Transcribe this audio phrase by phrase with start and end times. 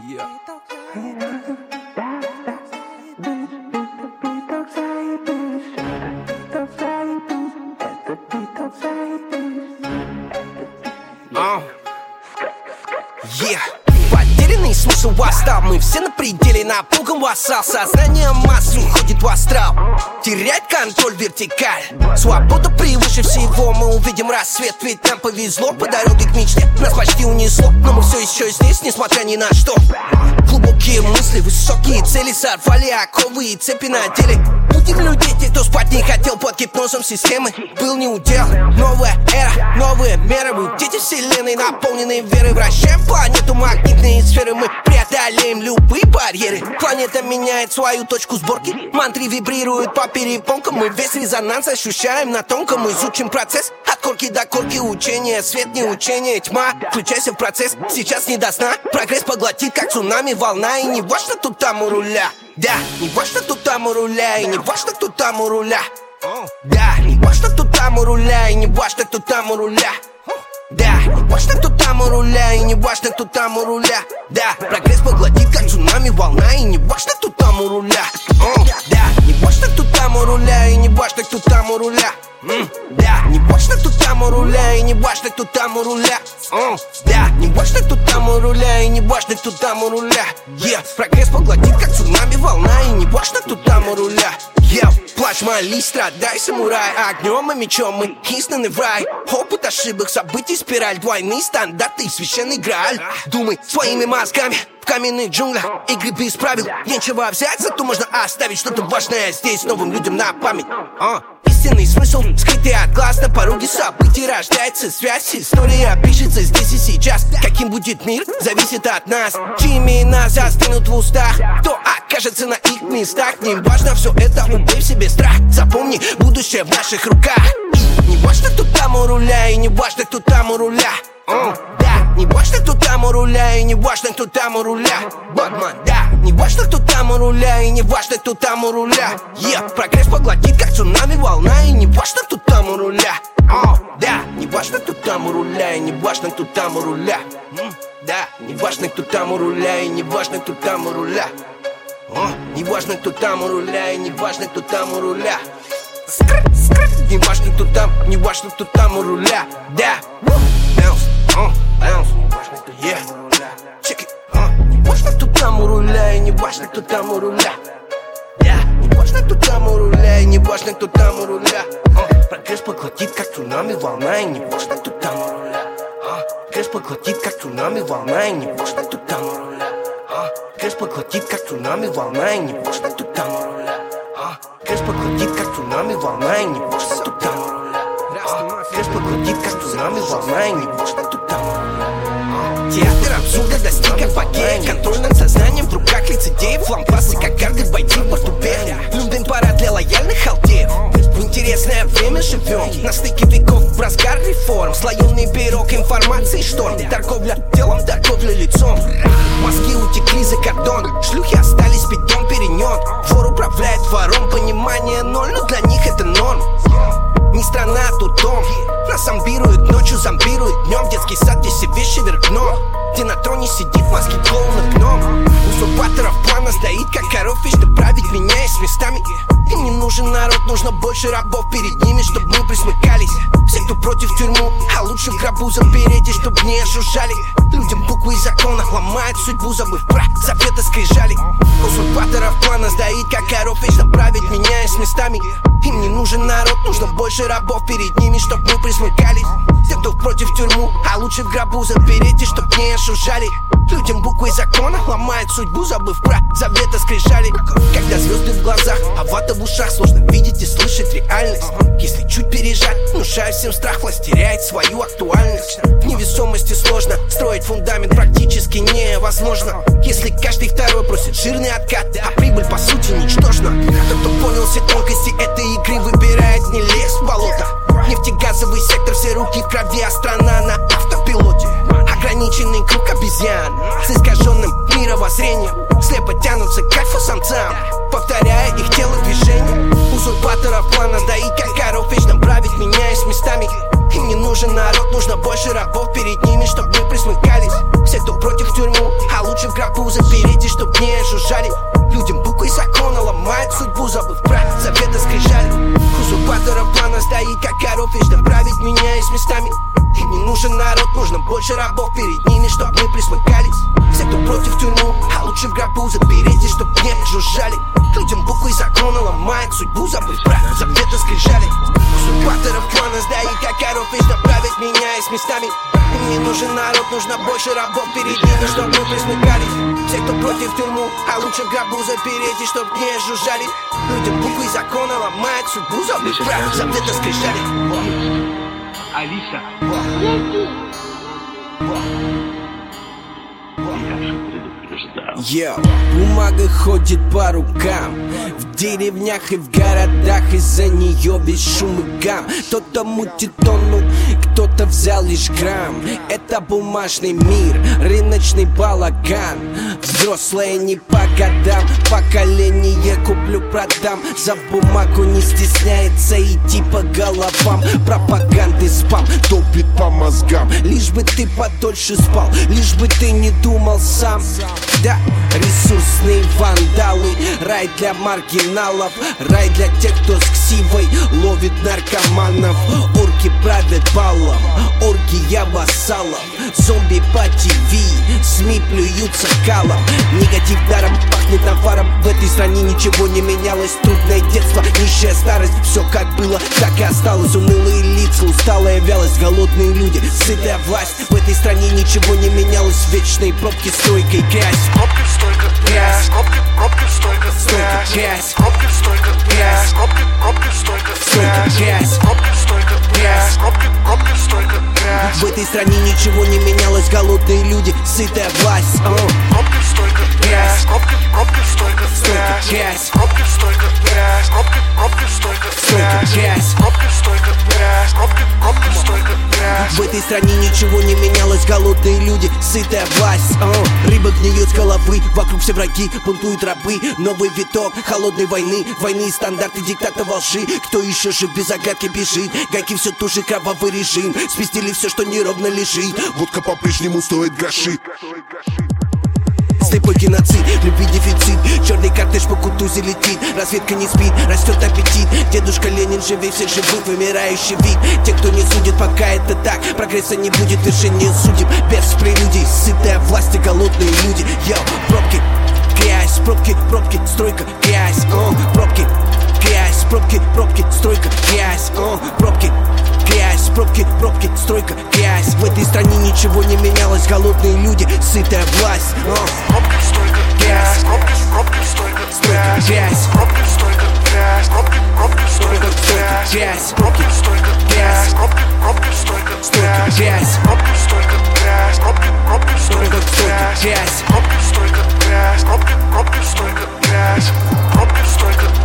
[0.00, 0.26] Yeah.
[11.34, 11.62] А.
[13.38, 13.60] Yeah.
[14.10, 17.64] Потерянный смысл восстал Мы все на пределе, напуган вассал.
[17.64, 19.74] Сознание массы уходит в астрал.
[20.22, 22.16] Терять контроль вертикаль.
[22.16, 26.68] Свобода превыше всего Мы увидим рассвет, ведь нам повезло По дороге к мечте.
[26.78, 29.74] Нас почти унесло Но мы все еще здесь, несмотря ни на что.
[30.48, 35.92] Глубокие мысли, высокие цели Сорвали оковы и цепи на деле Будем людей, те, кто спать
[35.92, 37.54] не хотел Под гипнозом системы.
[37.80, 38.44] Был не удел.
[38.76, 40.52] Новая эра, новые меры.
[40.54, 42.52] Вы дети вселенной, наполненные верой.
[42.52, 44.54] Вращаем планету, магнитные сферы.
[44.54, 46.62] Мы преодолеем любые барьеры.
[46.80, 48.90] Планета меняет свою точку сборки.
[48.92, 50.74] Мантры вибрируют по перепонкам.
[50.74, 52.88] Мы весь резонанс ощущаем на тонком.
[52.90, 53.70] Изучим процесс.
[53.86, 58.50] От корки до корки Учение, свет не учение, тьма Включайся в процесс, сейчас не до
[58.50, 58.74] сна.
[58.90, 60.78] Прогресс поглотит, как цунами, волна.
[60.78, 64.46] И не важно, кто там у руля Да, не важно, кто там у руля И
[64.46, 65.80] не важно, кто там у руля
[66.64, 69.92] Да, не важно, кто там у руля И не важно, кто там у руля
[70.70, 73.98] да, не важно, кто там у руля, и не важно, кто там у руля
[74.30, 78.04] Да, прогресс поглотит, как цунами волна, и не важно, кто там у руля
[78.88, 82.10] Да, не важно, кто там у руля, и не важно, кто там у руля
[82.90, 86.18] Да, не важно, кто там у руля, и не важно, кто там у руля.
[87.06, 90.26] Да, не важно, кто там у руля, и не важно, кто там у руля.
[90.48, 94.30] Yeah, прогресс поглотит, как цунами волна, и не важно, кто там у руля.
[94.56, 99.06] Я плачь, молись, страдай, самурай Огнем и мечом мы изгнаны в рай.
[99.30, 102.98] Опыт ошибок, событий, спираль Двойные стандарты и священный грааль.
[103.26, 108.82] Думай своими мозгами в каменных джунглях Игры без правил, нечего взять Зато можно оставить что-то
[108.82, 110.66] важное здесь Новым людям на память.
[110.98, 114.01] А, Истинный смысл, скрытый от глаз На пороге событий
[114.42, 117.26] рождается связь История пишется здесь и сейчас.
[117.42, 119.34] Каким будет мир, зависит от нас.
[119.58, 121.38] Чьи имена застынут в устах.
[121.60, 123.34] Кто окажется на их местах?
[123.42, 125.32] Не важно все это, убей в себе страх.
[125.50, 127.38] Запомни, будущее в наших руках.
[128.08, 130.90] Не важно, кто там у руля И не важно, кто там у руля.
[131.28, 134.98] Да, не важно, кто там у руля И не важно, кто там у руля.
[135.34, 139.12] Батман, да Не важно, кто там у руля И не важно, кто там у руля.
[139.36, 143.14] Yeah, прогресс поглотит, как цунами волна И не важно, кто там у руля
[143.52, 147.18] О, да, не важно, кто там у руля И не важно, кто там у руля
[148.02, 151.26] Да, не важно, кто там у руля И не важно, кто там у руля
[152.08, 155.38] О, не важно, кто там у руля И не важно, кто там у руля
[157.10, 159.44] не важно, кто там, не важно, кто там у руля
[159.76, 161.04] Да, bounce,
[161.36, 162.08] uh, bounce
[162.80, 162.98] Yeah,
[163.82, 164.50] check it, uh.
[164.68, 167.52] Не важно, кто там у руля И не важно, кто там у руля
[168.40, 171.91] Да, не важно, кто там у руля И не важно, кто там у руля uh.
[172.32, 175.66] Прогресс поглотит, как цунами волна И не важно, кто там у руля
[176.02, 176.46] uh.
[176.46, 179.68] Прогресс поглотит, как цунами волна И не важно, кто там у руля
[180.08, 180.28] uh.
[180.54, 183.76] Прогресс поглотит, как цунами волна И не важно, кто там у руля
[184.16, 184.64] uh.
[184.64, 187.82] Прогресс поглотит, как цунами волна И не важно, кто там у руля
[188.24, 188.48] uh.
[188.48, 194.10] Прогресс поглотит, как цунами волна И не важно, кто там у руля Театр абсурда достиг
[194.10, 198.56] апогея Контроль над сознанием в руках лицедеев Лампасы, как карты, бойти в портупе
[198.94, 201.01] Люмден парад для лояльных халдеев
[201.32, 202.82] интересное время живем.
[202.82, 204.74] На стыке веков в разгар реформ.
[204.74, 208.78] Слоеный пирог информации шторм Торговля телом, торговля лицом.
[209.40, 212.78] Мозги утекли за кордон Шлюхи остались питон перенет
[213.10, 216.40] Вор управляет вором Понимание ноль, но для них это норм.
[217.32, 218.44] Не страна, а тут дом.
[218.90, 222.58] Нас зомбируют ночью, зомбируют днем Детский сад, где все вещи вверх дном.
[222.92, 225.26] Где на троне сидит маски клоуна гном.
[225.48, 229.00] Узурпаторов плана стоит, как коров Вечно править, меняясь местами
[229.52, 233.10] Им не нужен народ, нужно больше рабов перед ними Чтобы мы присмыкались.
[233.46, 237.14] Все, кто против тюрьму, а лучше в гробу запереть И чтоб не ожужжали
[237.52, 241.16] Людям буквы и закона ломают судьбу, забыв про завета скрижали.
[241.64, 245.20] Узурпаторов плана стоит, как коров Вечно править, меняясь местами.
[245.64, 249.26] Им не нужен народ, нужно больше рабов перед ними, чтоб мы присмыкались.
[249.68, 253.28] Те, кто против тюрьму, а лучше в гробу запереть И чтоб не ошужали
[253.72, 257.30] Людям буквы закона ломает судьбу, забыв про завета скрижали
[257.74, 261.42] Когда звезды в глазах, а вата в ушах Сложно видеть и слышать реальность.
[261.80, 265.58] Если чуть пережать, внушая всем страх Власть теряет свою актуальность.
[265.64, 269.64] В невесомости сложно строить фундамент Практически невозможно.
[269.82, 273.50] Если каждый второй просит жирный откат А прибыль по сути ничтожна.
[273.88, 277.46] Тот, кто понял все тонкости этой игры Выбирает не лес в болото.
[277.88, 281.51] Нефтегазовый сектор, все руки в крови А страна на автопилоте
[282.02, 283.56] Ограниченный круг обезьян.
[283.86, 287.54] С искаженным мировоззрением Слепо тянутся к альфа-самцам
[287.92, 293.48] Повторяя их телодвижение Узурпаторов плана доить как коров Вечно править, меняясь местами.
[293.94, 297.52] Им не нужен народ, нужно больше рабов перед ними, чтобы мы присмыкались.
[297.86, 301.52] Все, кто против тюрьму, а лучше в гробу запереть, и чтоб не жужжали.
[301.92, 305.52] Людям буквой закона ломают судьбу, забыв про заветы скрижали.
[306.00, 309.52] Узурпаторов плана стоит, как коров, вечно править меняясь местами
[310.00, 311.92] не нужен народ, нужно больше рабов.
[311.94, 313.56] Перед ними, чтоб мы присмыкались.
[313.92, 317.54] Все, кто против тюрьму, а лучше в гробу запереть, и чтоб не жужжали.
[317.94, 321.46] Людям буквы закона ломает судьбу, забыв про заветы скрижали.
[321.96, 325.48] Узурпаторов плана сдаит, как коров, вечно править меняясь местами.
[325.94, 327.84] Им не нужен народ, нужно больше рабов.
[327.94, 329.88] Перед ними, чтоб мы присмыкались.
[329.88, 333.46] Все, кто против тюрьму, а лучше в гробу запереть, и чтоб не жужжали.
[333.90, 338.01] Людям буквы закона ломает судьбу, забыв про заветы скрижали
[338.93, 339.41] Алиса.
[345.16, 345.56] Я
[345.94, 348.10] бумага ходит по рукам.
[348.38, 352.26] В деревнях и в городах Из-за нее весь шум и гам.
[352.48, 353.82] Кто-то мутит тонну,
[354.22, 355.82] кто-то взял лишь грамм.
[356.08, 359.38] Это бумажный мир, рыночный балаган.
[359.82, 367.62] Взрослые не по годам Поколение куплю-продам За бумагу не стесняется идти по головам.
[367.86, 370.50] Пропаганды спам топит по мозгам.
[370.62, 374.22] Лишь бы ты подольше спал Лишь бы ты не думал сам
[374.82, 374.98] Да,
[375.34, 377.14] ресурсные вандалы.
[377.40, 378.92] Рай для маргиналов
[379.28, 380.88] Рай для тех, кто с ксивой
[381.22, 382.56] Ловит наркоманов.
[382.96, 384.38] Орки правят баллом
[384.80, 386.20] Оргия вассалов
[386.56, 389.80] Зомби по ТВ СМИ плюются калом.
[390.12, 393.72] Негатив даром пахнет наваром В этой стране ничего не менялось.
[393.82, 395.52] Трудное детство, нищая старость.
[395.62, 397.34] Все как было, так и осталось.
[397.34, 401.08] Унылые лица, усталая вялость Голодные люди, сытая власть.
[401.08, 402.86] В этой стране ничего не менялось.
[402.90, 409.10] Вечные пробки, стойка и грязь Пробки, стойка, грязь Пробки, пробки, стойка, Стойка, грязь Пробки, стойка,
[409.26, 415.44] грязь Пробки, пробки, стойка, Стойка, грязь Пробки, стойка, грязь Пробки, пробки, стойка, грязь В этой
[415.44, 416.88] стране ничего не менялось.
[416.90, 418.82] Голодные люди, сытая власть.
[418.82, 421.84] Пробки, стойка, грязь Пробки, пробки, Стойка,
[422.48, 425.48] грязь Пробки, стойка, грязь Пробки, пробки, Стойка,
[426.14, 431.11] грязь Пробки, стойка, грязь Пробки, пробки, стойка, грязь В этой стране ничего не менялось
[431.46, 433.90] Голодные люди, сытая власть uh.
[433.90, 436.80] Рыба гниет с головы Вокруг все враги, бунтуют рабы.
[436.98, 442.30] Новый виток холодной войны Войны и стандарты диктата волши Кто еще жив без загадки бежит?
[442.50, 444.14] Гайки все туже кровавый режим.
[444.28, 445.94] Спиздили все, что неровно лежит.
[446.16, 447.78] Водка по-прежнему стоит гроши
[452.62, 455.08] кутузе летит Разведка не спит, растет аппетит.
[455.32, 457.78] Дедушка Ленин живее всех живых, вымирающий вид.
[458.04, 461.48] Те, кто не судит, пока это так Прогресса не будет, вершение судеб.
[461.70, 464.24] Без прелюдий, сытая власть и голодные люди.
[464.46, 465.20] Йоу, пробки,
[465.80, 468.86] грязь, пробки, пробки, стройка, грязь о, Пробки,
[469.42, 472.52] грязь, пробки, пробки, стройка, грязь о, Пробки,
[473.08, 475.34] грязь, пробки, пробки, стройка, грязь.
[475.34, 481.21] В этой стране ничего не менялось Голодные люди, сытая власть о, Пробки, стойка, грязь Пробки,
[482.22, 483.06] стойка, грязь.
[483.12, 485.66] Пробки, стойка, грязь Пробки, пробки, Стойка,
[486.32, 486.72] грязь.
[486.76, 489.32] Пробки, стойка, грязь Пробки, пробки, Стойка,
[489.96, 490.38] грязь.
[490.44, 492.96] Пробки, стойка, грязь Пробки, пробки, Стойка,
[493.62, 494.04] грязь.
[494.08, 497.30] Пробки, стойка, грязь Пробки, пробки, стойка, грязь
[497.72, 498.61] Пробки, стойка, грязь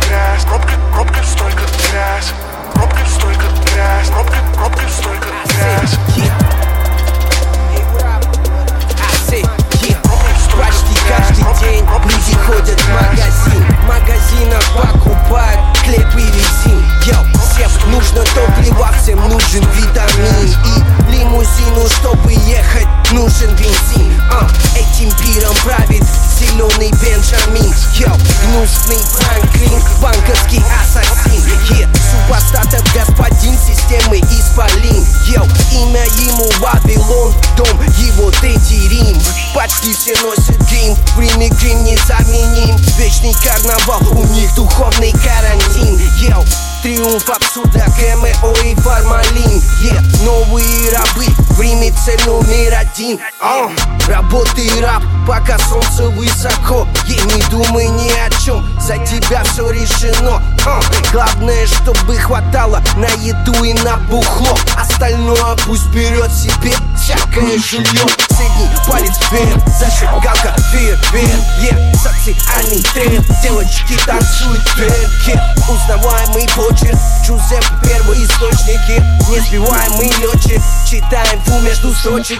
[52.08, 53.20] цель номер один.
[53.40, 53.68] А,
[54.08, 56.86] Работай раб, пока солнце высоко.
[57.06, 60.42] Yeah, Не думай ни о чем, за тебя все решено.
[60.66, 60.80] А,
[61.12, 64.58] Главное, чтобы хватало на еду и на бухло.
[64.76, 68.06] Остальное пусть берет себе всякое жилье.
[68.30, 71.97] Средний палец вверх, зажигалка, фейерверк yeah.
[72.28, 81.90] Социальный тренд, девочки танцуют тверки Узнаваемый почерк, Джузеп первый источники Несбиваемый летчик, читаем flow между
[81.94, 82.38] строчек.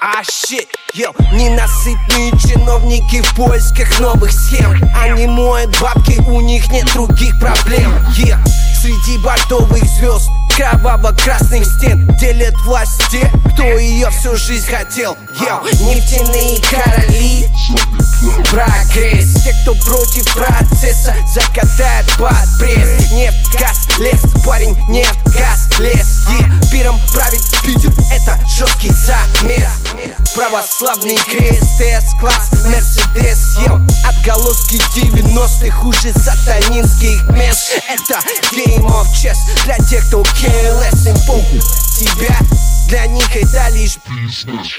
[0.00, 6.92] Oh shit, yo, ненасытные чиновники в поисках новых схем Они моют бабки, у них нет
[6.92, 8.44] других проблем yeah.
[8.80, 15.16] Среди бордовых звезд кроваво-красных стен Делят власть те, кто ее всю жизнь хотел.
[15.40, 17.48] Yo, нефтяные короли.
[18.50, 19.42] Прогресс.
[19.42, 23.10] Те, кто против процесса Закатают под пресс.
[23.10, 26.20] Нефть, газ, лес Парень, нефть, газ, лес.
[26.28, 26.70] Yeah.
[26.70, 27.92] Пиром правит Питер.
[28.12, 29.68] Это жесткий замес
[30.34, 33.56] Православный крест, С-класс, Мерседес.
[33.66, 37.82] Ел отголоски 90-х Уже сатанинских мест.
[37.88, 38.20] Это
[38.52, 41.60] Game of Chess Для тех, кто careless Им похуй.
[41.96, 42.36] Тебя
[42.88, 43.98] Для них это лишь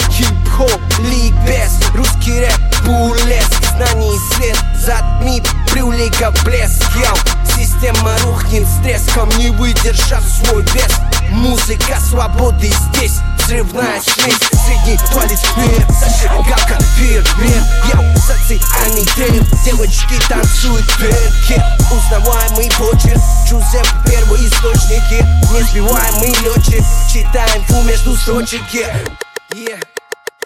[0.10, 7.18] Хип-хоп, ликбез Русский рэп, бурлеск Знаний свет затмит Привлека блеск Йоу,
[7.64, 10.92] система рухнет с треском Не выдержав свой вес.
[11.30, 14.38] Музыка свободы здесь Взрывная смесь.
[14.66, 23.22] Средний палец вверх Зажигалка фейерверк Yo, социальный тренер Девочки танцуют twerk Узнаваемый почерк.
[23.48, 29.93] Джузеп первый источники Несбиваемый летчик Читаем flow между строчек yeah.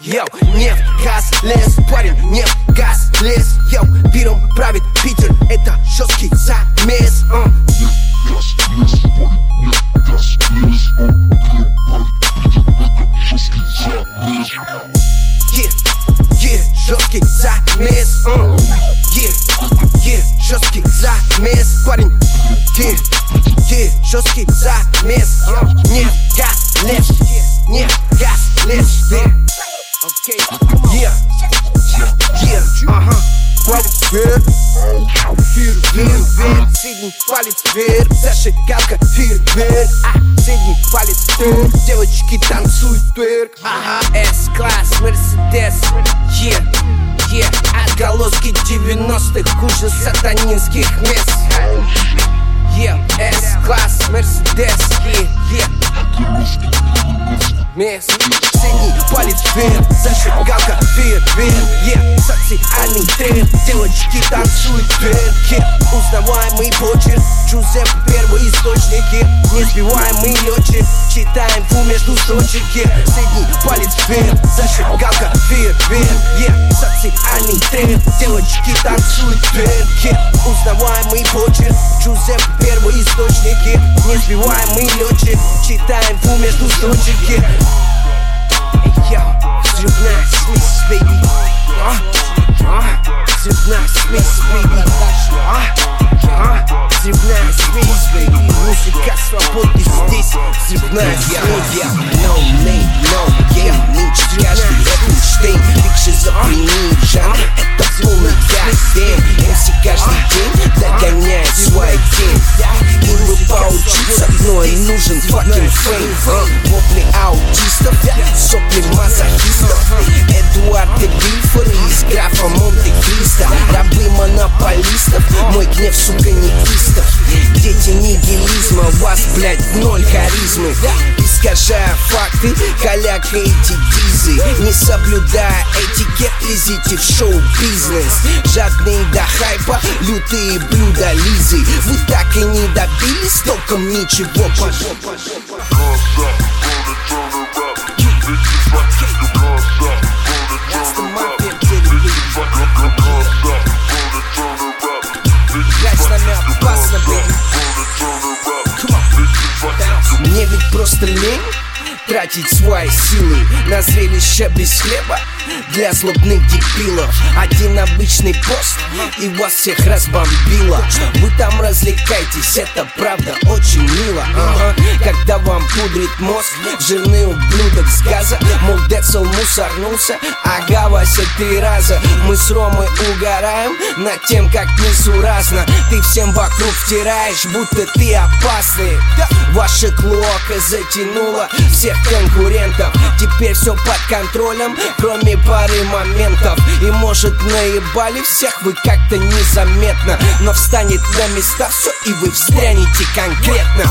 [0.01, 7.24] Yo, нефть, газ, лес, парень, нефть, газ, лес Yo, пиром правит Питер, это жесткий замес
[7.32, 7.51] uh.
[15.54, 15.72] Yeah,
[16.42, 18.56] yeah, жесткий замес uh.
[19.16, 19.32] Yeah,
[20.06, 22.12] yeah, жесткий замес Парень,
[22.77, 22.96] yeah,
[23.72, 25.66] yeah, жесткий замес uh.
[25.89, 27.10] Нефть, газ, лес,
[27.68, 29.57] нефть, газ, лес yeah.
[30.08, 30.40] Okay,
[30.96, 31.12] yeah,
[32.00, 33.12] yeah, ага
[33.66, 34.42] Палец вверх,
[37.28, 37.62] палец
[40.06, 40.14] а,
[40.94, 43.52] палец вверх, девочки танцуют тверк.
[43.62, 45.76] Ага, S-класс, Мерседес,
[46.42, 46.64] yeah,
[47.30, 47.52] yeah.
[47.86, 51.30] Отголоски 90-х, ужас сатанинских мест.
[52.78, 56.87] Yeah, S-класс, Мерседес, yeah, yeah
[57.77, 58.12] Мест
[58.60, 61.53] Средний палец вверх, зажигалка, фейерверк
[61.86, 62.17] yeah.
[62.19, 65.63] Социальный тренд, девочки танцуют вверх yeah.
[65.93, 72.89] Узнаваемый почерк, Джузеп первый источники Несбиваемый летчик, читаем фу между строчек yeah.
[73.05, 76.74] Средний палец вверх, зажигалка, фейерверк yeah.
[76.74, 80.17] Социальный тренд, девочки танцуют вверх yeah.
[80.50, 87.67] Узнаваемый почерк, Джузеп первый источники Несбиваемый летчик, читаем фу между строчек yeah.
[89.10, 89.22] Yo,
[89.64, 91.18] взрывная смесь, baby
[91.80, 91.96] а?
[92.66, 92.84] А?
[93.38, 94.84] Взрывная смесь, baby
[95.32, 95.62] а?
[96.30, 96.87] А?
[97.08, 98.30] Взрывная смесь,
[98.66, 100.34] Музыка свободы здесь.
[100.68, 101.38] Взрывная смесь.
[102.22, 102.36] No
[102.66, 103.96] name, no game.
[103.96, 111.98] Нынче каждый рэп штейн Биг шизофрения, жанр Это полный goddamn MC каждый день догоняет свой
[112.18, 112.42] день.
[113.04, 117.96] Им бы поучиться, но и нужен fucking фейм Вопли аутистов,
[118.36, 119.94] сопли мазохистов.
[120.28, 123.48] Эдуард и Гриффер из графа Монте-Кристо.
[123.72, 125.24] Рабы монополистов,
[125.54, 126.97] мой гнев, сука, не кистов
[127.56, 130.75] Дети нигилизма, у вас, блядь, ноль харизмы.
[131.18, 138.54] Искажая факты, каляка эти дизы Не соблюдая этикет, лезите в шоу-бизнес.
[138.54, 141.63] Жадные до хайпа, лютые блюда Лизы.
[141.86, 144.48] Вы так и не добились толком ничего
[146.18, 146.57] That's
[160.48, 161.42] ведь просто лень
[162.08, 163.38] Тратить свои силы
[163.68, 165.20] на зрелище без хлеба
[165.74, 168.77] Для злобных дебилов Один обычный пост
[169.20, 170.84] и вас всех разбомбило.
[171.16, 174.24] Вы там развлекайтесь, это правда очень мило.
[174.36, 174.75] Ага.
[175.04, 176.48] Когда вам пудрит мозг
[176.88, 182.01] жирный ублюдок с газа Мол, Децл мусорнулся, ага, Вася три раза.
[182.25, 185.66] Мы с Ромой угораем над тем, как несуразно.
[185.89, 188.98] Ты всем вокруг втираешь, будто ты опасный.
[189.54, 192.94] Ваша клоака затянула всех конкурентов.
[193.20, 200.53] Теперь все под контролем, кроме пары моментов И может наебали всех вы как-то незаметно Но
[200.53, 203.84] встанет на места все и вы встрянете конкретно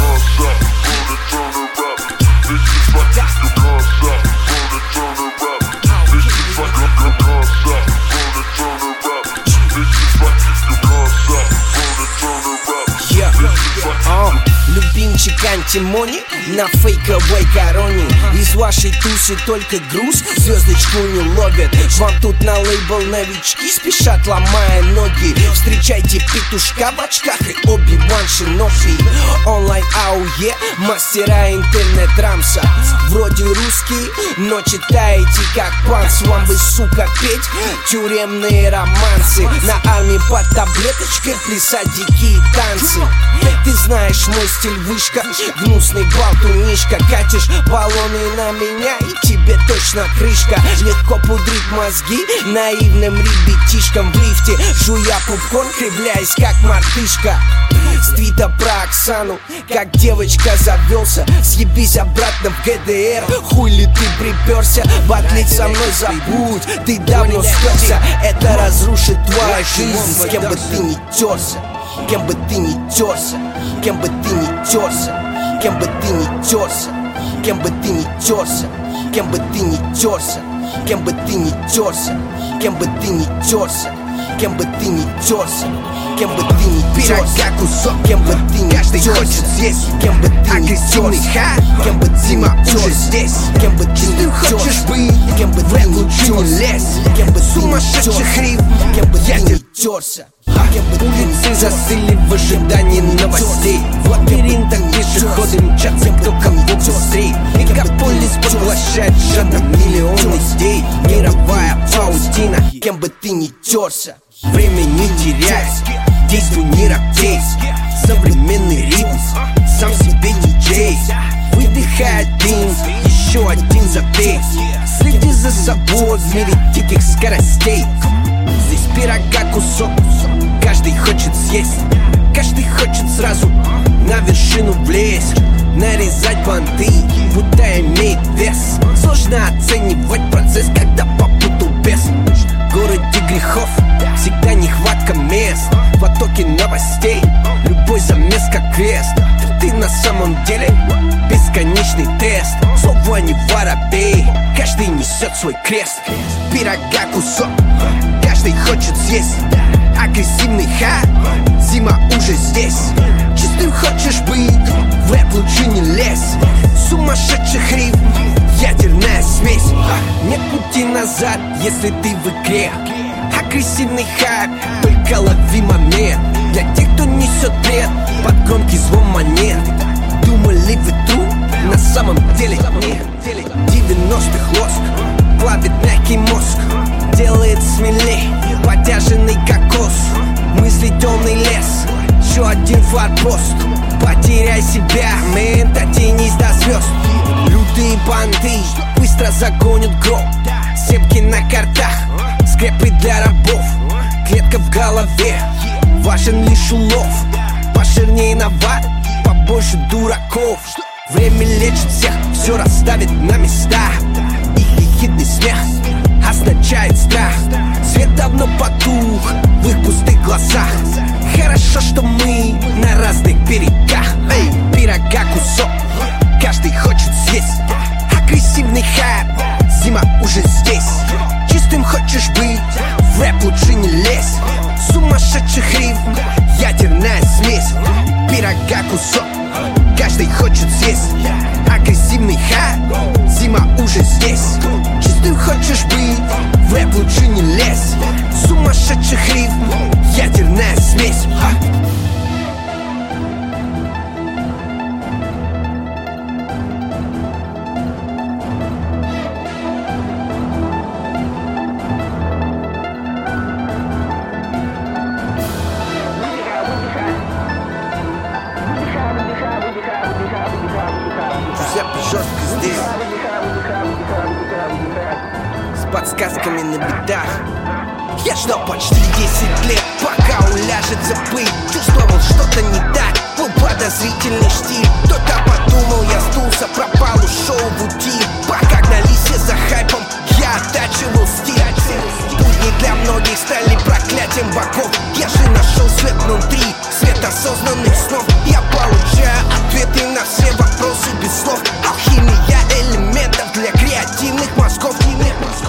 [15.77, 16.23] Антимони
[16.57, 18.09] на фейковой короне.
[18.33, 21.71] Из вашей туши только груз, звездочку не ловят.
[21.99, 25.37] Вам тут на лейбл новички спешат, ломая ноги.
[25.53, 28.97] Встречайте петушка в очках и Оби-Ван Шиноби
[29.45, 32.63] Онлайн АУЕ, мастера интернет-рамса.
[33.11, 36.23] Вроде русский, но читаете как панс.
[36.23, 37.45] Вам бы, сука, петь
[37.91, 39.43] тюремные романсы.
[39.65, 43.01] На армии под таблеточкой плясать дикие танцы.
[43.65, 45.23] Ты знаешь мой стиль вышка,
[45.67, 50.61] гнусный болтунишка Катишь баллоны на меня и тебе точно крышка.
[50.81, 57.39] Легко пудрить мозги наивным ребятишкам в лифте Жуя попкорн, кривляясь как мартышка.
[58.01, 59.39] С твита про Оксану,
[59.73, 66.63] как девочка завелся Съебись обратно в ГДР, хуй ли ты приперся Батлить со мной забудь,
[66.85, 71.59] ты давно сперся Это разрушит твою жизнь, с кем бы ты ни терся
[72.09, 73.37] Кем бы ты ни терся,
[73.83, 75.36] кем бы ты ни терся
[75.67, 76.91] Кем бы ты ни терся,
[77.45, 78.67] кем бы ты ни терся
[79.13, 80.39] Кем бы ты ни терся,
[80.87, 82.17] кем бы ты ни терся
[82.61, 83.91] Кем бы ты ни терся,
[84.39, 85.67] кем бы ты ни терся
[86.17, 90.29] Кем бы ты ни терся, кусок, кем бы ты ни Каждый хочет съесть, кем бы
[90.29, 91.51] ты ни терся
[91.83, 95.85] Кем бы ты ни уже здесь, кем бы ты ни хочешь быть Кем бы ты
[95.89, 98.63] ни терся, кем бы ты ни терся
[98.95, 100.27] Кем бы ты ни терся
[101.01, 103.79] Улицы застыли в ожидании новостей.
[104.05, 107.35] В лабиринтах пешеходы мчатся кто кого быстрей.
[107.57, 110.85] Мегаполис поглощает жадно миллионы идей.
[111.09, 115.67] Мировая паутина, кем бы ты ни терся Время не теряй,
[116.29, 117.41] действуй не робей
[118.07, 119.19] Современный ритм,
[119.81, 120.97] сам себе диджей
[121.53, 122.71] Выдыхай дым,
[123.05, 124.39] еще один забей
[125.01, 127.85] Следи за собой в мире диких скоростей
[128.95, 129.91] Пирога кусок,
[130.63, 131.81] каждый хочет съесть.
[132.35, 135.35] Каждый хочет сразу на вершину влезть.
[135.75, 136.89] Нарезать банты,
[137.35, 138.79] будто имеет вес.
[139.01, 142.09] Сложно оценивать процесс, когда попутал без.
[142.73, 143.69] Городе грехов
[144.17, 145.71] всегда нехватка мест.
[145.95, 147.21] В потоке новостей,
[147.69, 149.11] любой замес как крест.
[149.61, 150.69] Ты на самом деле
[151.31, 152.57] бесконечный тест.
[152.79, 154.27] Слово не воробей,
[154.57, 156.01] каждый несет свой крест.
[156.53, 157.49] Пирога кусок,
[171.67, 172.71] если ты в игре
[173.37, 174.51] Агрессивный хайп,
[174.83, 176.21] только лови момент.
[176.53, 177.89] Для тех, кто несет бред,
[178.47, 179.59] громкий звон монет.
[180.25, 183.05] Думали вы true, на самом деле нет.
[183.69, 186.59] 90-х лоск, плавит мягкий мозг
[187.17, 188.29] Делает смелей,
[188.65, 189.95] подяженный кокос.
[190.61, 191.87] Мысли темный лес,
[192.23, 193.57] еще один форпост.
[194.01, 196.89] Потеряй себя, мэн, дотянись до звезд
[197.49, 198.61] Лютые банды
[198.97, 200.23] быстро загонят гроб
[200.89, 201.95] Сепки на картах,
[202.47, 203.65] скрепы для рабов.
[204.29, 205.41] Клетка в голове,
[206.03, 207.25] важен лишь улов.
[207.75, 208.83] Поширней навар,
[209.25, 210.61] побольше дураков.
[211.11, 213.83] Время лечит всех, все расставит на места.
[214.57, 215.57] Их ехидный смех
[216.29, 217.35] означает страх.
[217.85, 220.71] Свет давно потух в их пустых глазах.
[221.37, 223.86] Хорошо, что мы на разных берегах
[230.27, 230.91] уже здесь.
[231.49, 232.61] Чистым хочешь быть,
[233.15, 234.35] в рэп лучше не лезь.
[234.91, 236.17] Сумасшедших рифм,
[236.59, 237.71] ядерная смесь.
[238.29, 239.23] Пирога кусок,
[239.97, 241.13] каждый хочет съесть.
[241.73, 244.57] Агрессивный хайп, зима уже здесь.
[245.01, 246.19] Чистым хочешь быть,
[246.69, 247.95] в рэп лучше не лезь.
[248.49, 249.36] Сумасшедших рифм,
[278.37, 284.51] Я ждал почти 10 лет, пока он ляжет забыть Чувствовал что-то не так, был подозрительный
[284.51, 288.27] штиль Кто-то подумал, я сдулся, пропал, ушел в утиль.
[288.47, 290.03] Пока гнались все за хайпом,
[290.39, 291.57] я оттачивал стиль.
[292.33, 294.91] Будни для многих стали проклятием богов.
[295.15, 296.63] Я же нашел свет внутри,
[297.01, 298.25] свет осознанных снов.
[298.45, 301.61] Я получаю ответы на все вопросы без слов.
[301.89, 304.95] Алхимия элементов для креативных мозгов.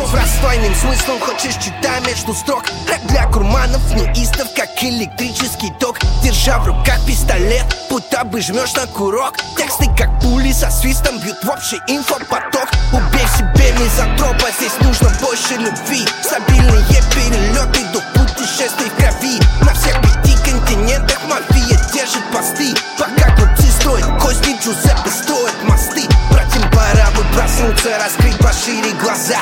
[0.08, 1.77] В расстойным смыслом хочешь читай
[2.08, 2.64] между строк.
[2.88, 6.00] Рэп для курманов, неистов, как электрический ток.
[6.24, 9.36] Держа в руках пистолет, будто бы жмешь на курок.
[9.58, 12.70] Тексты как пули со свистом бьют в общий инфопоток.
[12.94, 16.08] Убей себе мизантропа, здесь нужно больше любви.
[16.24, 19.42] Стабильные перелеты до путешествий в крови.
[19.62, 22.74] На всех пяти континентах мафия держит посты.
[22.98, 26.04] Пока глупцы строят кости, Джузеппе строят мосты.
[26.32, 29.40] Братьям пора бы проснуться, раскрыть пошире глаза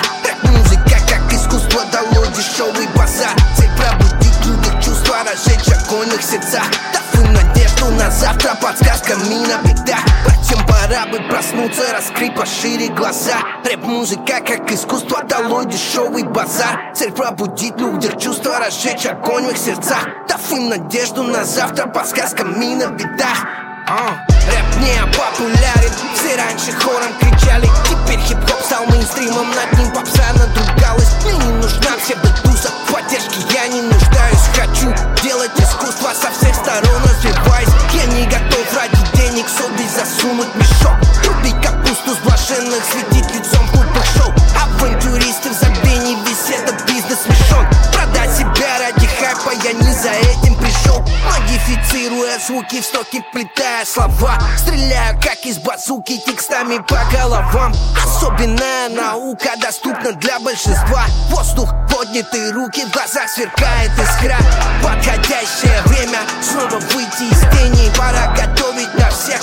[8.46, 9.98] завтра, подсказка мина беда.
[10.24, 13.38] Братьям пора бы проснуться, раскрыть пошире глаза.
[13.64, 16.94] Рэп-музыка как искусство дало дешевый базар.
[16.94, 20.06] Цель пробудить в людях чувства, разжечь огонь в их сердцах.
[20.28, 23.34] Дав им надежду на завтра, подсказка мина беда.
[23.88, 27.70] А, Рэп не популярен Все раньше хором кричали.
[27.88, 31.12] Теперь хип-хоп стал мейнстримом Над ним попса надругалась.
[31.24, 34.50] Мне не нужна псевдотуса Поддержки я не нуждаюсь.
[34.56, 37.70] Хочу делать искусство со всех сторон развиваясь
[40.34, 40.96] в мешок.
[41.28, 44.34] Рубить капусту с блаженных Светить лицом в клубных шоу.
[44.64, 50.56] Авантюристы в забвении Весь этот бизнес смешон Продать себя ради хайпа Я не за этим
[50.56, 51.04] пришел.
[51.26, 54.40] Модифицируя звуки в стоке Плетая слова.
[54.58, 57.74] Стреляю как из базуки Текстами по головам.
[58.04, 61.06] Особенная наука Доступна для большинства.
[61.30, 64.38] Воздух, поднятые руки В глазах сверкает искра.
[64.82, 67.92] Подходящее время Снова выйти из тени.
[67.98, 69.42] Пора готовить на всех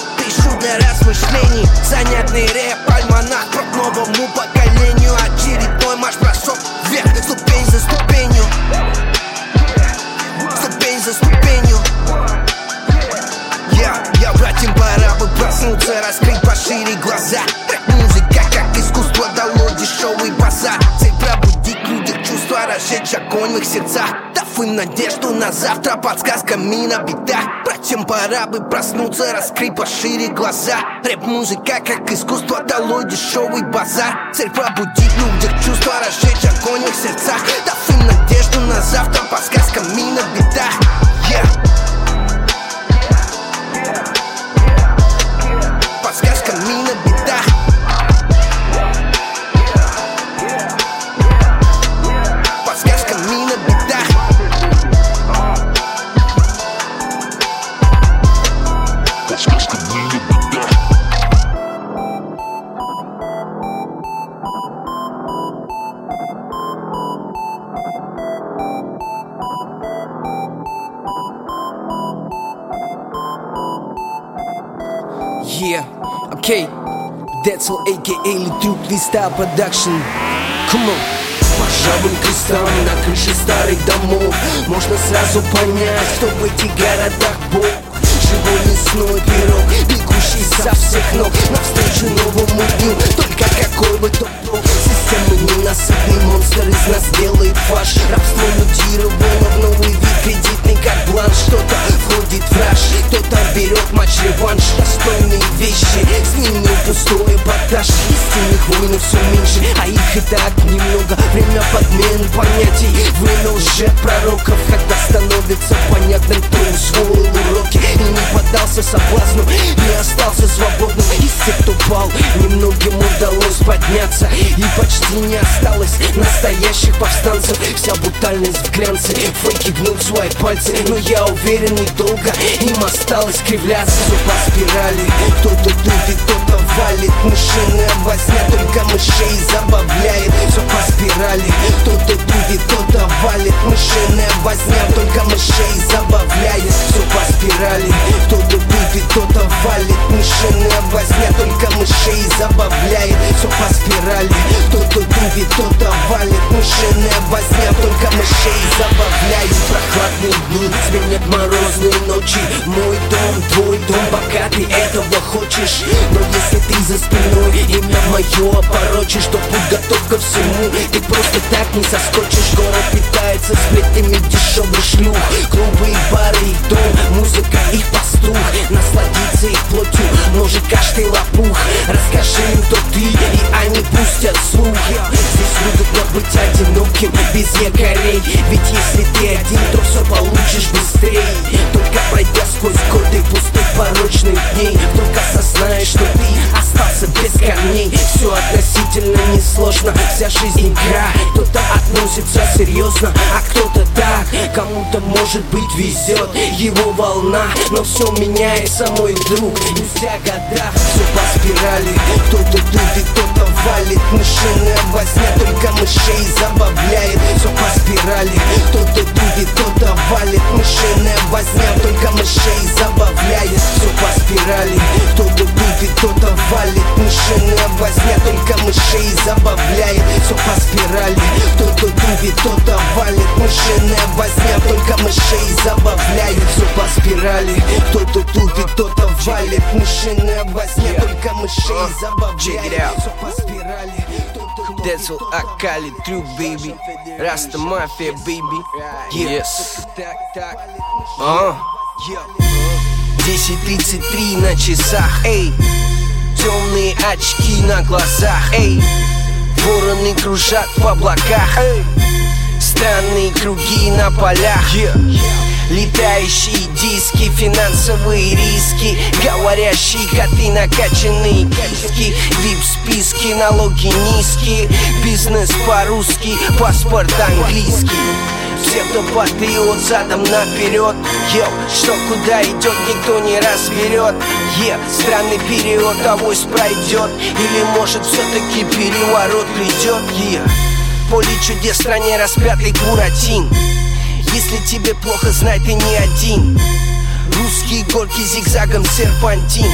[0.63, 1.67] для размышлений.
[1.89, 5.13] Занятный рэп, альманах Про новому поколению.
[5.15, 8.45] Очередной марш-бросок Вверх, ступень за ступенью.
[10.57, 11.79] Ступень за ступенью.
[13.73, 17.41] Я, я, братьям, пора бы проснуться Раскрыть пошире глаза.
[17.69, 24.22] Рэп-музыка, как искусство дало дешевый базар Цель пробудить в чувства Разжечь огонь в их сердцах
[24.53, 25.97] Дав им надежду на завтра.
[25.97, 30.77] Подсказками на бедах Братьям пора бы проснуться Раскрыть пошире глаза.
[31.05, 34.31] Рэп-музыка, как искусство дало дешевый базар.
[34.35, 37.41] Цель пробудить в людях чувства Разжечь огонь их сердцах.
[37.65, 39.23] Дав им надежду на завтра.
[39.31, 40.73] Подсказками на бедах
[41.31, 41.72] Yeah
[78.93, 79.99] Листа Production.
[80.71, 80.99] Come on.
[81.67, 84.35] Ржавым крестам на крыше старых домов.
[84.67, 87.65] Можно сразу понять, кто в этих городах бог.
[88.21, 91.33] Живой лесной пирог, бегущий со всех ног.
[91.49, 94.61] Навстречу новому дню, только какой бы то был.
[94.63, 97.97] Системы ненасытный монстр из нас делает фаш
[109.03, 111.17] все меньше, а их и так немного.
[111.33, 119.43] Время подмен понятий, время лже-пророков Когда становится понятным, кто усвоил уроки И не поддался соблазну,
[119.45, 121.02] не остался свободным
[121.93, 127.59] Из тех, кто пал, немногим удалось подняться И почти не осталось настоящих повстанцев.
[127.77, 130.75] Вся брутальность в глянце, фейки гнут свои пальцы.
[130.89, 133.97] Но я уверен, недолго им осталось кривляться.
[134.07, 137.13] Все по спирали, кто-то тупит, кто-то валит.
[137.25, 140.33] Мышиная возня только мышей забавляет.
[140.49, 141.53] Все по спирали,
[141.83, 146.73] кто-то тупит, кто-то валит Мышиная возня только мышей забавляет.
[146.89, 147.93] Все по спирали,
[148.27, 151.82] кто-то тупит, кто-то валит Мышиная возня только мышей
[152.39, 154.31] забавляет Все по спирали,
[154.69, 157.73] кто-то тупит, кто-то валит Мышиная возня.
[157.81, 159.57] Только мышей забавляет.
[159.69, 162.41] Прохладные дни сменят морозные ночи.
[162.67, 165.83] Мой дом, твой дом, пока ты этого хочешь?
[166.11, 171.41] Но если ты за спиной имя мое опорочишь То будь готов ко всему, ты просто
[171.51, 172.55] так не соскочишь.
[172.57, 175.17] Город питается сплетнями дешевых шлюх
[187.03, 188.23] одиноким, без якорей.
[188.51, 191.25] Ведь если ты один, то все получишь быстрее
[191.73, 198.33] Только пройдя сквозь годы пустых порочных дней Вдруг осознаешь, что ты остался без корней Все
[198.33, 204.02] относительно не сложно Вся жизнь игра, кто-то относится серьезно А кто-то так,
[204.55, 209.59] кому-то может быть везет Его волна, но все меняется, мой друг.
[209.71, 211.93] Нельзя года, все по спирали.
[212.29, 214.01] Кто-то тупит, кто-то валит.
[214.13, 217.19] Мышиная возня только мышей забавляет.
[217.39, 218.33] Все по спирали.
[218.69, 220.43] Кто-то тупит, кто-то валит.
[220.53, 223.61] Мышиная возня только мышей забавляет.
[223.77, 224.81] Все по спирали.
[225.15, 226.89] Кто-то тупит, кто-то валит.
[226.97, 230.03] Мышиная возня только мышей забавляет.
[230.25, 231.21] Все по спирали.
[231.55, 233.29] Кто-то тупит, кто-то валит.
[233.39, 237.63] Мышиная возня только мышей забавляет Все по спирали.
[237.91, 239.63] Кто-то тупит, кто-то валит.
[239.73, 243.93] Мышиная возня только мышей забавляет Все по спирали.
[244.85, 246.75] Denzel Akali, true baby.
[247.19, 248.61] Rasta Mafia, baby.
[249.13, 249.87] Yes.
[251.21, 251.55] uh.
[253.27, 255.53] 10.33 на часах, эй.
[256.37, 258.83] Темные очки на глазах, эй.
[259.59, 261.85] Вороны кружат в облаках, эй
[262.83, 264.93] Странные круги на полях, yeah.
[265.71, 268.99] Летающие диски, финансовые риски.
[269.23, 274.69] Говорящие коты, накачанные киски Вип-списки, налоги низкие.
[275.05, 277.89] Бизнес по-русски, паспорт английский.
[278.65, 280.97] Псевдопатриот задом наперед.
[281.37, 284.17] Йо, что куда идет, никто не разберет.
[284.59, 287.11] Е, странный период, авось пройдет.
[287.21, 290.03] Или может все-таки переворот придет.
[290.19, 290.72] Е,
[291.13, 293.47] поле чудес стране распятый Буратин.
[294.33, 296.59] Если тебе плохо, знай, ты не один.
[297.37, 299.71] Русские горки зигзагом серпантин.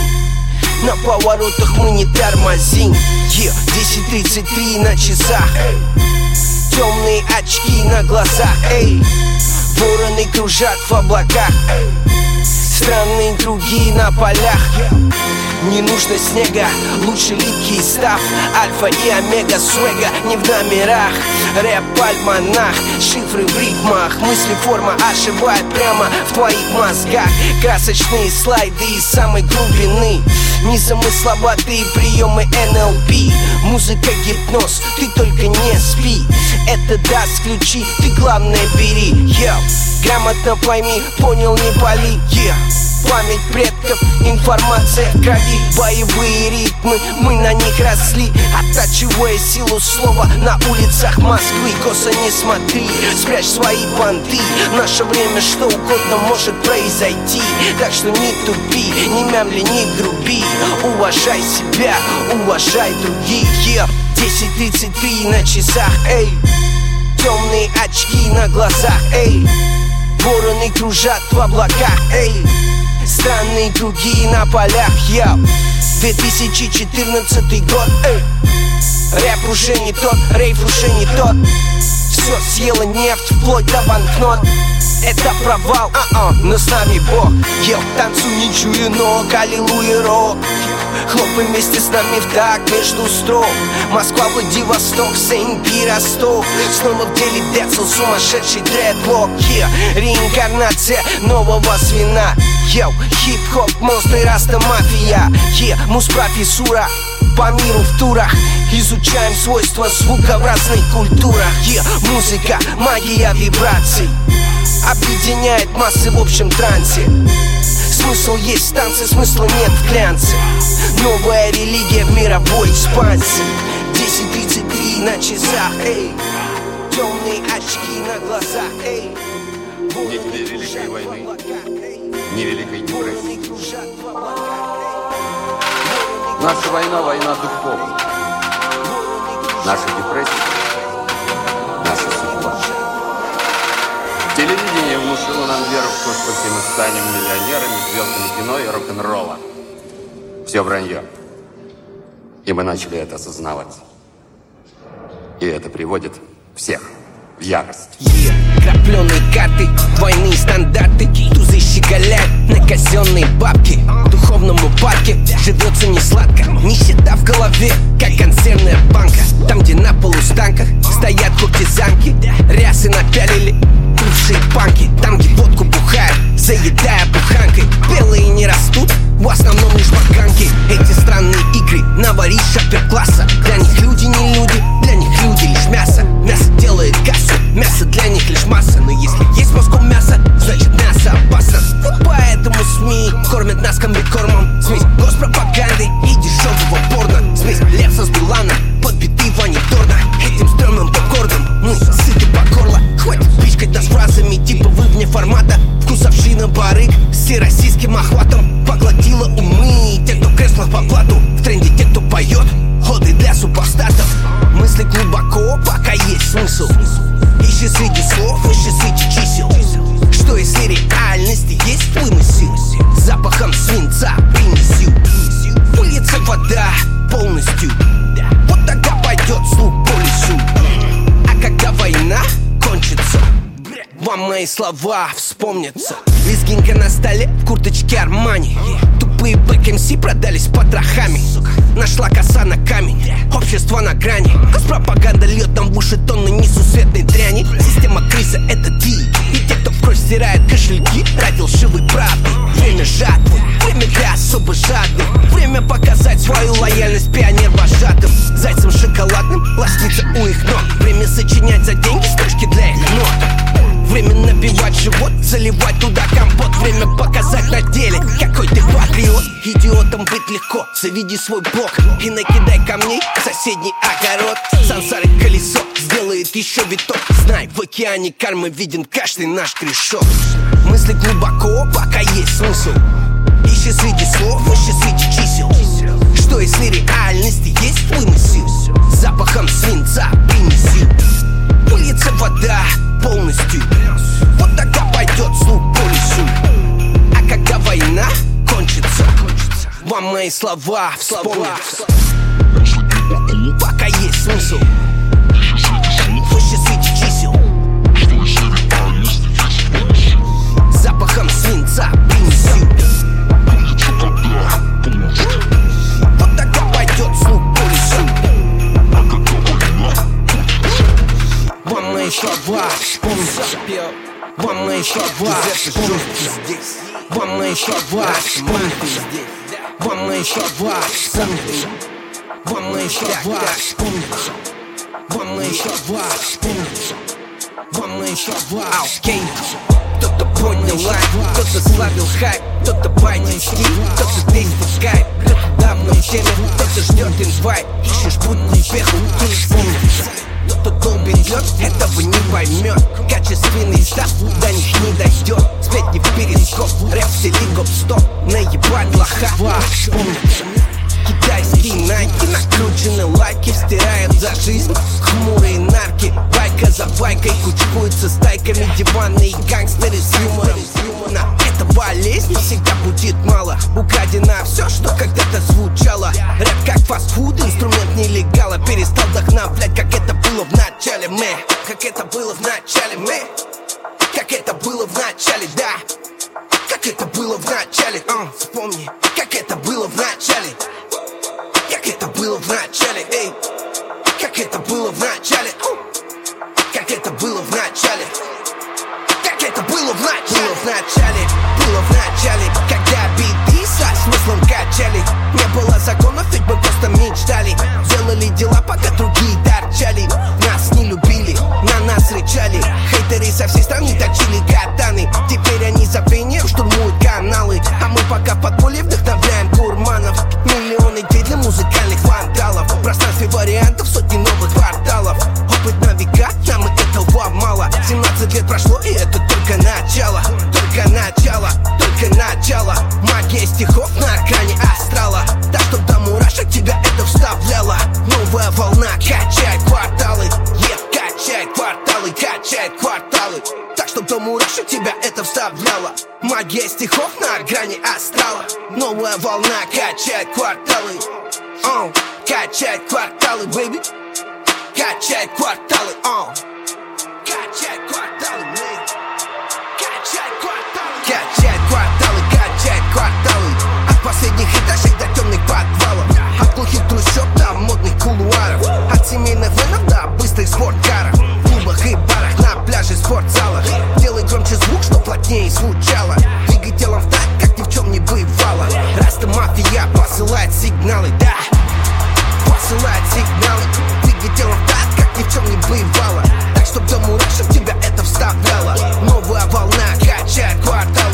[0.82, 2.90] На поворотах мы не тормозим.
[3.30, 3.54] Yeah,
[4.10, 5.48] 10.33 на часах.
[6.72, 8.56] Темные очки на глазах.
[8.72, 9.00] Эй.
[9.76, 11.52] Вороны кружат в облаках
[12.78, 14.62] Странные круги на полях.
[15.64, 16.68] Не нужно снега,
[17.04, 18.20] лучше липкий став.
[18.56, 21.10] Альфа и омега свега не в номерах.
[21.60, 24.16] Рэп, альманах, шифры в ритмах.
[24.20, 27.28] Мысли, форма ошибает прямо в твоих мозгах.
[27.60, 30.22] Красочные слайды из самой глубины.
[30.62, 33.10] Незамысловатые приемы НЛП
[33.64, 36.22] Музыка, гипноз, ты только не спи.
[36.68, 39.10] Это даст ключи, ты главное бери.
[39.10, 39.60] Йоу,
[40.04, 42.20] грамотно пойми, понял, не пали.
[42.30, 42.67] Yeah.
[43.08, 50.26] Память предков, информация в крови Боевые ритмы, мы на них росли Оттачивая силу слова.
[50.38, 54.38] На улицах Москвы Косо не смотри, спрячь свои понты.
[54.76, 57.42] Наше время что угодно может произойти.
[57.78, 60.42] Так что не тупи, не мямли, не груби.
[60.84, 61.94] Уважай себя,
[62.32, 63.88] уважай других yeah.
[64.16, 66.28] 10.33 на часах, эй.
[67.18, 69.46] Темные очки на глазах, эй
[70.24, 72.44] Вороны кружат в облаках, эй.
[73.06, 75.38] Странные круги на полях, я.
[76.00, 78.22] 2014 год, эй.
[79.12, 81.36] Рэп уже не тот, рейв уже не тот.
[81.80, 84.40] Все съела нефть вплоть до банкнот.
[85.02, 87.32] Это провал, а-а, но с нами Бог.
[87.64, 90.36] Ел, танцую, не чую ног, аллилуйя, рок
[91.08, 93.46] Хлопай вместе с нами в так между строк
[93.90, 96.46] Москва, Владивосток, Сент-Пи, Ростов
[96.78, 99.68] Снова в деле Децл, сумасшедший дредлок yeah.
[99.94, 102.34] Реинкарнация нового звена
[102.68, 105.78] Йоу, хип-хоп, монстры, раста мафия yeah.
[105.86, 106.86] Мус-профессура
[107.38, 108.34] по миру в турах
[108.70, 111.82] Изучаем свойства звука в разных культурах yeah.
[112.12, 114.10] Музыка, магия вибраций
[114.86, 117.08] Объединяет массы в общем трансе
[117.98, 120.36] Смысл есть в танце, смысла нет в глянце.
[121.02, 123.42] Новая религия в мировой экспансии
[123.92, 126.12] 10.33 на часах, эй.
[126.92, 129.10] Темные очки на глазах, эй.
[130.08, 131.26] Нет тебе Великой войны,
[132.36, 133.40] ни Великой депрессии
[136.40, 137.98] Наша война– война духовная
[139.66, 140.04] Наша депрессия–
[145.58, 149.38] нам веру в все мы станем миллионерами, звездами кино и рок-н-ролла.
[150.46, 151.02] Все вранье.
[152.44, 153.76] И мы начали это осознавать.
[155.40, 156.12] И это приводит
[156.54, 156.82] всех
[157.38, 157.98] в ярость.
[158.00, 158.34] Yeah.
[158.62, 166.42] Крапленые карты, двойные стандарты Тузы щеголяют на казенные бабки В духовном упадке живется не сладко
[166.64, 172.14] Нищета в голове, как консервная банка Там, где на полустанках стоят куртизанки
[172.50, 173.54] Рясы напялили
[174.00, 177.64] бывшие панки где водку бухают, заедая буханкой.
[177.88, 184.04] Белые не растут, в основном лишь баканки Эти странные игры наваришь шапер-класса Для них люди
[184.04, 186.02] не люди, для них люди лишь мясо.
[186.24, 188.80] Мясо делает кассу, мясо для них лишь масса.
[188.80, 191.58] Но если есть Москву мясо, значит мясо опасно.
[192.04, 194.62] Поэтому СМИ кормят нас комбикормом.
[194.62, 197.36] Смесь госпропаганды и дешевого порно.
[197.36, 199.18] Смесь Лепса с Билана, подбитый
[201.68, 207.30] мы сыты по горло, хватит пичкать нас фразами Типа вы вне формата, вкусовщина барыг С
[207.38, 208.64] российским охватом.
[208.66, 212.46] Поглотила умы Те, кто в креслах по плату, в тренде те, кто поет
[212.82, 214.06] Ходы для супостатов.
[214.54, 216.70] Мысли глубоко, пока есть смысл.
[217.42, 219.52] Ищи среди слов, ищи среди чисел.
[220.10, 222.56] Что если реальности есть вымысел?
[222.96, 224.90] Запахом свинца принесю.
[225.76, 226.70] Выльется вода
[227.10, 227.70] полностью.
[234.08, 235.96] Вам мои слова вспомнятся.
[236.26, 238.56] Лезгинка на столе в курточке Армани.
[238.98, 241.20] Тупые бэк продались потрохами
[241.76, 243.12] Нашла коса на камень.
[243.34, 244.32] Общество на грани.
[244.50, 247.46] Госпропаганда льет нам в уши тонны несусветной дряни.
[247.60, 248.88] Система криза это ты
[249.34, 254.54] И те, кто в кровь стирает кошельки Ради лживой правды Время жатвы Время для особо
[254.54, 255.06] жадных.
[255.34, 258.10] Время показать свою лояльность пионер вожатым.
[258.34, 260.62] Зайцем шоколадным ластиться у их ног.
[260.80, 266.54] Время сочинять за деньги стрижки для их ног Время набивать живот, заливать туда компот.
[266.56, 269.24] Время показать на деле, какой ты патриот.
[269.44, 271.72] Идиотом быть легко, заведи свой блок
[272.02, 274.36] И накидай камней в соседний огород.
[274.66, 276.98] Сансары колесо сделает еще виток.
[277.24, 280.04] Знай, в океане кармы виден каждый наш грешок.
[280.66, 282.70] Мысли глубоко, пока есть смысл.
[283.44, 285.50] Ищи среди слов, ищи среди чисел.
[286.14, 288.46] Что если реальности есть вымысел?
[288.92, 290.86] Запахом свинца принеси.
[291.70, 292.66] Выльется вода
[293.08, 293.62] полностью.
[294.38, 296.28] Вот тогда пойдет слух по лесу
[297.16, 298.06] А когда война
[298.48, 299.04] кончится
[299.84, 301.84] Вам мои слова вспомнятся.
[303.60, 304.58] Пока есть смысл
[322.08, 323.42] Мои слова вспомнятся
[324.38, 326.30] Вам мои слова вспомнятся
[327.10, 329.00] Вам мои слова вспомнятся
[329.80, 331.68] Вам мои слова вспомнятся
[332.44, 334.32] Вам мои слова вспомнятся
[335.10, 336.94] Вам мои слова вспомнятся
[337.72, 339.22] Вам мои слова Окей
[339.98, 343.66] кто-то поднял лайк, кто-то славил хайп Кто-то байнил стиль,
[343.96, 349.34] кто-то здесь пускай Кто-то давно в теме, кто-то ждет инвайт Ищешь путь к успеху, не
[349.34, 350.27] вспомнится
[350.70, 352.82] кто лед, этого не поймет.
[353.10, 355.44] Качественный став до них не дойдет.
[355.62, 359.28] Спеть не в перископ, рэп в стоп Наебать лоха,
[359.70, 360.44] вспомнится
[361.06, 364.74] Китайские найки, накручены лайки Стирают за жизнь.
[365.02, 369.97] Хмурые нарки Байка за байкой кучкуются стайками Диванные гангстеры
[441.78, 443.42] кварталы, качает кварталы.
[443.76, 445.92] Так что до мурашек тебя это вставляло.
[446.22, 448.44] Магия стихов на грани астрала.
[448.70, 450.92] Новая волна качает кварталы.
[451.64, 451.92] Uh,
[452.26, 453.82] Качает кварталы, baby.
[454.74, 456.34] Качает кварталы, uh.
[457.24, 458.44] Качает кварталы.
[459.76, 463.50] Качает кварталы Качает кварталы,
[463.90, 466.06] От последних этажей до темных подвалов.
[466.40, 468.66] От глухих трущоб до модных кулуаров.
[468.92, 471.27] От семейных венов до быстрых спорткаров
[471.68, 473.64] клубах и барах, на пляже, спортзалах
[473.98, 476.16] Делай громче звук, что плотнее звучало.
[476.46, 478.66] Двигай телом так, как ни в чем не бывало.
[479.00, 481.34] Раз ты мафия посылает сигналы, да.
[482.46, 483.62] Посылает сигналы.
[484.02, 486.22] Двигай телом так, как ни в чем не бывало.
[486.54, 488.74] Так, чтоб до мурашек тебя это вставляло.
[489.02, 491.07] Новая волна качает квартал.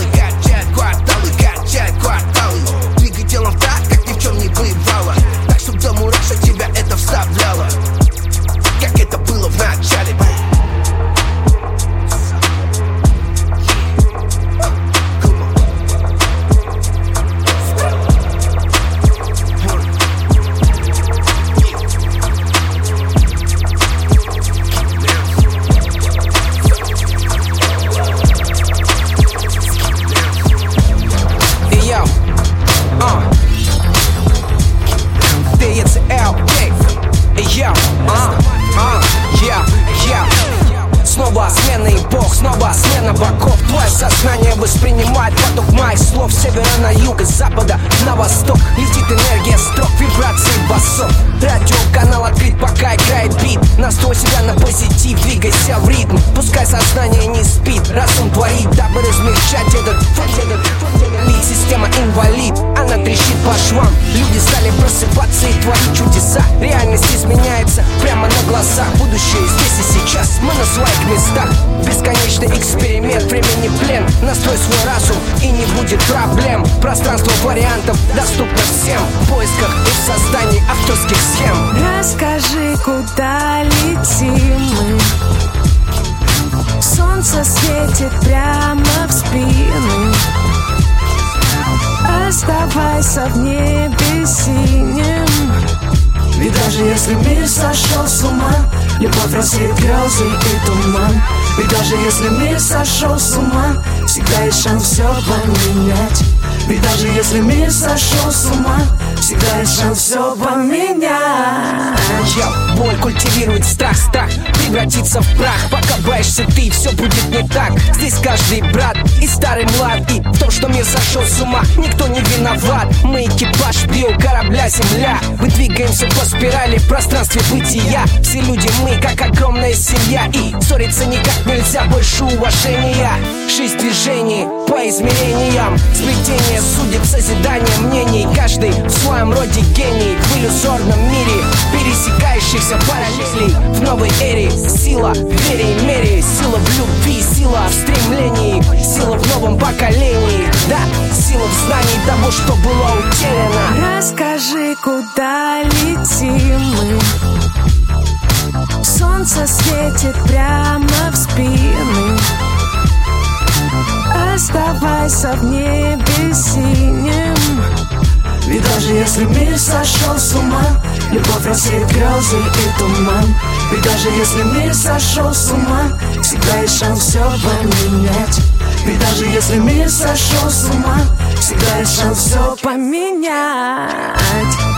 [97.05, 98.51] Если мир сошел с ума
[98.99, 101.13] Любовь рассеет грезы и туман.
[101.59, 103.77] Ведь даже если мир сошел с ума
[104.07, 106.23] Всегда есть шанс все поменять.
[106.67, 108.79] Ведь даже если мир сошел с ума
[109.21, 111.99] Всегда есть шанс все поменять.
[112.37, 114.31] Йо, боль культивирует страх, страх
[114.65, 115.59] превратится в прах.
[115.71, 117.73] Пока боишься ты, все будет не так.
[117.95, 122.07] Здесь каждый брат и старый млад И в том, что мир сошел с ума, никто
[122.09, 122.89] не виноват.
[123.05, 128.05] Мы экипаж био корабля Земля Мы двигаемся по спирали в пространстве бытия.
[128.23, 130.27] Все люди мы, как огромная семья.
[130.33, 133.11] И ссориться никак нельзя, больше уважения.
[133.49, 135.79] Жизнь движений по измерениям.
[135.95, 138.27] Сплетение судеб, созидание мнений.
[138.35, 140.17] Каждый в своем роде гений.
[140.17, 143.55] В иллюзорном мире пересекающихся параллелей.
[143.75, 149.19] В новой эре сила в вере и мере Сила в любви, сила в стремлении Сила
[149.19, 150.49] в новом поколении.
[150.69, 150.81] Да,
[151.13, 153.97] сила в знании того, что было утеряно.
[153.97, 157.01] Расскажи, куда летим мы?
[158.85, 162.19] Солнце светит прямо в спину
[164.35, 166.35] Оставайся в небе
[168.75, 170.64] даже если мир сошел с ума
[171.12, 173.25] Любовь рассеет грезы и туман.
[173.70, 178.41] Ведь даже если мир сошел с ума Всегда есть шанс все поменять.
[178.85, 180.99] Ведь даже если мир сошел с ума
[181.39, 184.74] Всегда есть шанс все поменять